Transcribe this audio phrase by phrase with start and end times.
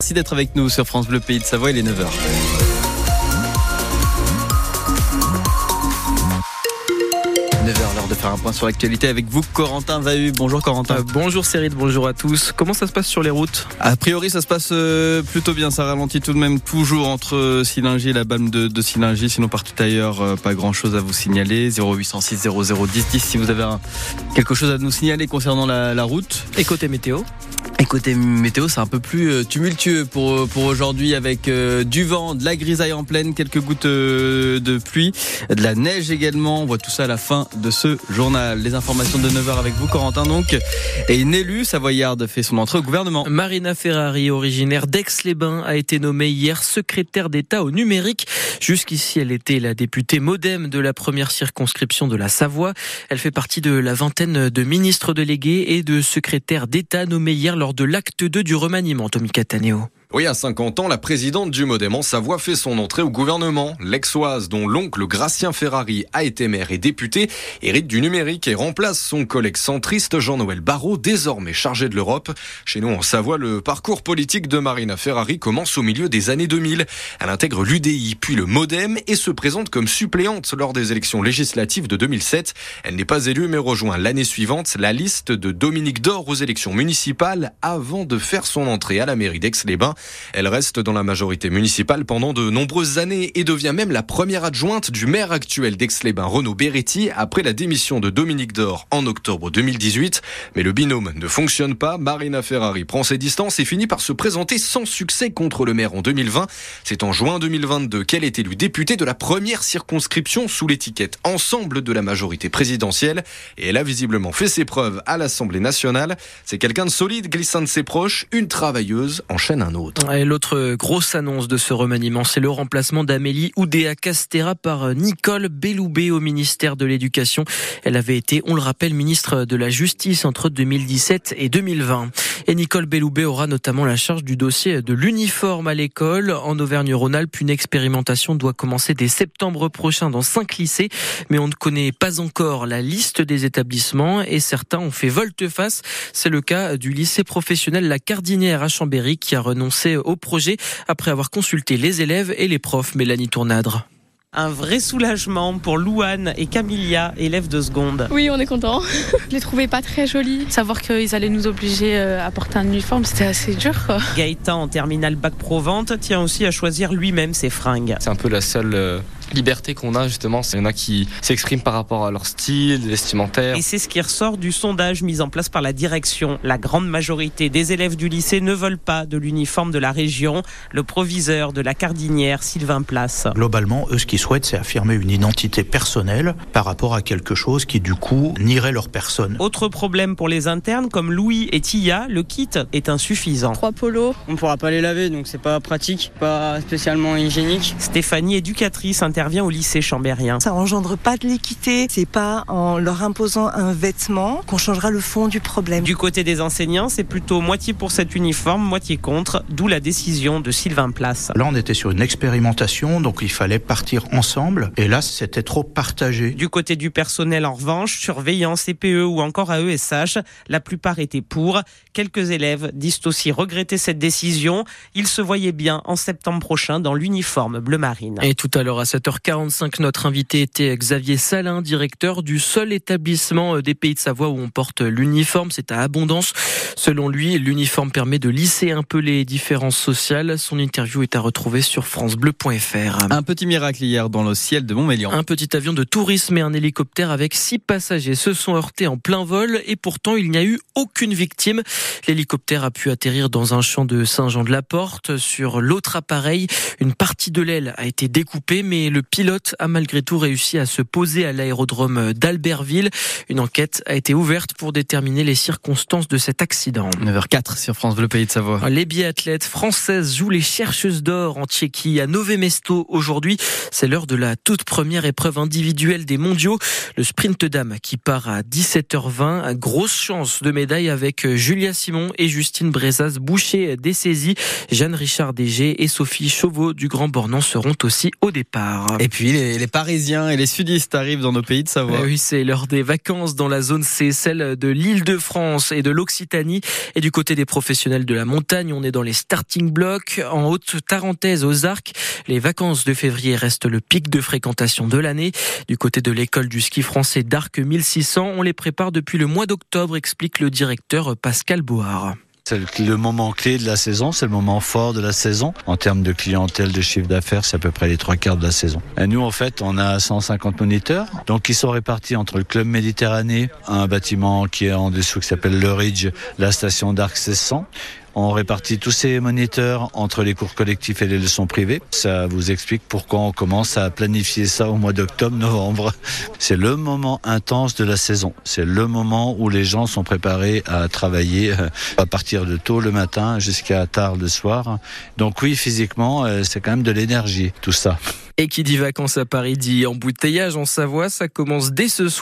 [0.00, 2.06] Merci d'être avec nous sur France Bleu Pays de Savoie, il est 9h.
[7.96, 10.30] l'heure de faire un point sur l'actualité avec vous, Corentin Vahu.
[10.30, 10.98] Bonjour Corentin.
[10.98, 12.52] Euh, bonjour Cyril, bonjour à tous.
[12.54, 13.66] Comment ça se passe sur les routes?
[13.80, 15.72] A priori, ça se passe euh, plutôt bien.
[15.72, 18.82] Ça ralentit tout de même toujours entre Silingy et la BAM de, de.
[18.82, 21.70] Sinon, partout ailleurs, euh, pas grand chose à vous signaler.
[21.72, 23.66] 0806 0010 10 si vous avez
[24.36, 26.44] quelque chose à nous signaler concernant la, la route.
[26.56, 27.22] Et côté météo?
[27.80, 31.84] Et côté météo, c'est un peu plus euh, tumultueux pour, euh, pour aujourd'hui avec euh,
[31.84, 35.12] du vent, de la grisaille en pleine, quelques gouttes de pluie,
[35.48, 36.62] de la neige également.
[36.62, 38.60] On voit tout ça à la fin de ce journal.
[38.60, 40.58] Les informations de 9h avec vous, Corentin, donc.
[41.08, 43.24] Et une élue savoyarde fait son entrée au gouvernement.
[43.28, 48.26] Marina Ferrari, originaire d'Aix-les-Bains, a été nommée hier secrétaire d'État au numérique.
[48.60, 52.74] Jusqu'ici, elle était la députée modem de la première circonscription de la Savoie.
[53.08, 57.54] Elle fait partie de la vingtaine de ministres délégués et de secrétaires d'État nommés hier
[57.54, 59.88] lors de l'acte 2 du remaniement, Tommy Cataneo.
[60.14, 63.76] Oui, à 50 ans, la présidente du Modem en Savoie fait son entrée au gouvernement.
[63.78, 67.28] L'exoise, dont l'oncle Gracien Ferrari a été maire et député,
[67.60, 72.32] hérite du numérique et remplace son collègue centriste Jean-Noël Barrot, désormais chargé de l'Europe.
[72.64, 76.46] Chez nous, en Savoie, le parcours politique de Marina Ferrari commence au milieu des années
[76.46, 76.86] 2000.
[77.20, 81.86] Elle intègre l'UDI, puis le Modem et se présente comme suppléante lors des élections législatives
[81.86, 82.54] de 2007.
[82.82, 86.72] Elle n'est pas élue, mais rejoint l'année suivante la liste de Dominique Dor aux élections
[86.72, 89.96] municipales avant de faire son entrée à la mairie d'Aix-les-Bains.
[90.32, 94.44] Elle reste dans la majorité municipale pendant de nombreuses années et devient même la première
[94.44, 99.50] adjointe du maire actuel d'Aix-les-Bains, Renaud Beretti, après la démission de Dominique Dor en octobre
[99.50, 100.22] 2018.
[100.56, 101.98] Mais le binôme ne fonctionne pas.
[101.98, 105.94] Marina Ferrari prend ses distances et finit par se présenter sans succès contre le maire
[105.94, 106.46] en 2020.
[106.84, 111.82] C'est en juin 2022 qu'elle est élue députée de la première circonscription sous l'étiquette Ensemble
[111.82, 113.24] de la majorité présidentielle.
[113.56, 116.16] Et elle a visiblement fait ses preuves à l'Assemblée nationale.
[116.44, 119.87] C'est quelqu'un de solide, glissant de ses proches, une travailleuse enchaîne un autre.
[120.24, 126.10] L'autre grosse annonce de ce remaniement, c'est le remplacement d'Amélie Oudéa Castera par Nicole Belloubet
[126.10, 127.44] au ministère de l'Éducation.
[127.84, 132.10] Elle avait été, on le rappelle, ministre de la Justice entre 2017 et 2020.
[132.46, 136.32] Et Nicole Belloubet aura notamment la charge du dossier de l'uniforme à l'école.
[136.32, 140.88] En Auvergne-Rhône-Alpes, une expérimentation doit commencer dès septembre prochain dans cinq lycées,
[141.30, 145.82] mais on ne connaît pas encore la liste des établissements et certains ont fait volte-face.
[146.12, 150.56] C'est le cas du lycée professionnel La Cardinière à Chambéry qui a renoncé au projet
[150.88, 152.94] après avoir consulté les élèves et les profs.
[152.94, 153.88] Mélanie Tournadre.
[154.34, 158.08] Un vrai soulagement pour Louane et Camilla, élèves de seconde.
[158.10, 158.82] Oui, on est content.
[159.28, 160.44] Je les trouvais pas très jolis.
[160.50, 163.74] Savoir qu'ils allaient nous obliger euh, à porter un uniforme, c'était assez dur.
[164.16, 167.96] Gaëtan, en terminale bac pro vente, tient aussi à choisir lui-même ses fringues.
[168.00, 169.00] C'est un peu la seule euh,
[169.32, 170.40] liberté qu'on a justement.
[170.52, 173.56] Il y en a qui s'expriment par rapport à leur style vestimentaire.
[173.56, 176.38] Et c'est ce qui ressort du sondage mis en place par la direction.
[176.42, 180.42] La grande majorité des élèves du lycée ne veulent pas de l'uniforme de la région.
[180.72, 183.26] Le proviseur de la Cardinière, Sylvain Place.
[183.34, 187.64] Globalement, eux, ce qu'ils souhaitent, c'est affirmer une identité personnelle par rapport à quelque chose
[187.64, 189.36] qui, du coup, nierait leur personne.
[189.38, 193.52] Autre problème pour les internes, comme Louis et Tia, le kit est insuffisant.
[193.52, 194.14] Trois polos.
[194.28, 197.74] On ne pourra pas les laver, donc c'est pas pratique, pas spécialement hygiénique.
[197.78, 200.38] Stéphanie, éducatrice, intervient au lycée chambérien.
[200.38, 201.88] Ça engendre pas de l'équité.
[201.90, 205.82] C'est pas en leur imposant un vêtement qu'on changera le fond du problème.
[205.82, 210.38] Du côté des enseignants, c'est plutôt moitié pour cet uniforme, moitié contre, d'où la décision
[210.38, 211.32] de Sylvain Place.
[211.34, 214.70] Là, on était sur une expérimentation, donc il fallait partir ensemble.
[214.76, 216.30] Et là, c'était trop partagé.
[216.30, 220.18] Du côté du personnel, en revanche, surveillants, CPE ou encore AESH,
[220.48, 221.60] la plupart étaient pour.
[221.92, 224.64] Quelques élèves disent aussi regretter cette décision.
[224.94, 228.20] Ils se voyaient bien en septembre prochain dans l'uniforme bleu marine.
[228.22, 232.72] Et tout à l'heure à 7 45 notre invité était Xavier Salin, directeur du seul
[232.72, 235.50] établissement euh, des Pays de Savoie où on porte l'uniforme.
[235.50, 236.32] C'est à Abondance.
[236.76, 240.38] Selon lui, l'uniforme permet de lisser un peu les différences sociales.
[240.38, 243.10] Son interview est à retrouver sur francebleu.fr.
[243.10, 245.10] Un petit miracle hier dans le ciel de Montmélian.
[245.10, 248.98] Un petit avion de tourisme et un hélicoptère avec six passagers se sont heurtés en
[248.98, 251.62] plein vol et pourtant il n'y a eu aucune victime.
[252.06, 255.16] L'hélicoptère a pu atterrir dans un champ de Saint-Jean-de-la-Porte.
[255.16, 256.46] Sur l'autre appareil,
[256.80, 260.58] une partie de l'aile a été découpée mais le le pilote a malgré tout réussi
[260.58, 262.90] à se poser à l'aérodrome d'Albertville.
[263.28, 266.90] Une enquête a été ouverte pour déterminer les circonstances de cet accident.
[267.00, 268.68] 9h04 sur France Bleu Pays de Savoie.
[268.68, 273.36] Les biathlètes françaises jouent les chercheuses d'or en Tchéquie à Nové Mesto aujourd'hui.
[273.70, 276.58] C'est l'heure de la toute première épreuve individuelle des mondiaux.
[276.96, 279.54] Le sprint dame qui part à 17h20.
[279.54, 283.92] Grosse chance de médaille avec Julia Simon et Justine Brezaz Boucher des
[284.72, 288.87] Jeanne Richard Dégé et Sophie Chauveau du Grand Bornand seront aussi au départ.
[288.98, 291.98] Et puis les, les Parisiens et les sudistes arrivent dans nos pays de Savoie.
[292.02, 295.72] Eh oui, c'est l'heure des vacances dans la zone C, celle de l'île de France
[295.72, 296.60] et de l'Occitanie.
[296.94, 300.20] Et du côté des professionnels de la montagne, on est dans les starting blocks.
[300.30, 301.92] En haute Tarentaise, aux Arcs,
[302.26, 305.32] les vacances de février restent le pic de fréquentation de l'année.
[305.68, 309.46] Du côté de l'école du ski français d'Arc 1600, on les prépare depuis le mois
[309.46, 312.16] d'octobre, explique le directeur Pascal Board.
[312.48, 315.52] C'est le moment clé de la saison, c'est le moment fort de la saison.
[315.66, 318.42] En termes de clientèle, de chiffre d'affaires, c'est à peu près les trois quarts de
[318.42, 318.80] la saison.
[318.98, 321.08] Et nous, en fait, on a 150 moniteurs.
[321.26, 325.26] Donc, ils sont répartis entre le Club Méditerranée, un bâtiment qui est en dessous qui
[325.26, 326.08] s'appelle le Ridge,
[326.38, 327.66] la station d'Arc 1600.
[328.20, 331.80] On répartit tous ces moniteurs entre les cours collectifs et les leçons privées.
[331.92, 335.92] Ça vous explique pourquoi on commence à planifier ça au mois d'octobre, novembre.
[336.40, 338.32] C'est le moment intense de la saison.
[338.42, 341.54] C'est le moment où les gens sont préparés à travailler
[341.96, 344.80] à partir de tôt le matin jusqu'à tard le soir.
[345.16, 348.00] Donc oui, physiquement, euh, c'est quand même de l'énergie, tout ça.
[348.40, 351.08] Et qui dit vacances à Paris dit embouteillage en Savoie.
[351.08, 352.16] Ça commence dès ce soir.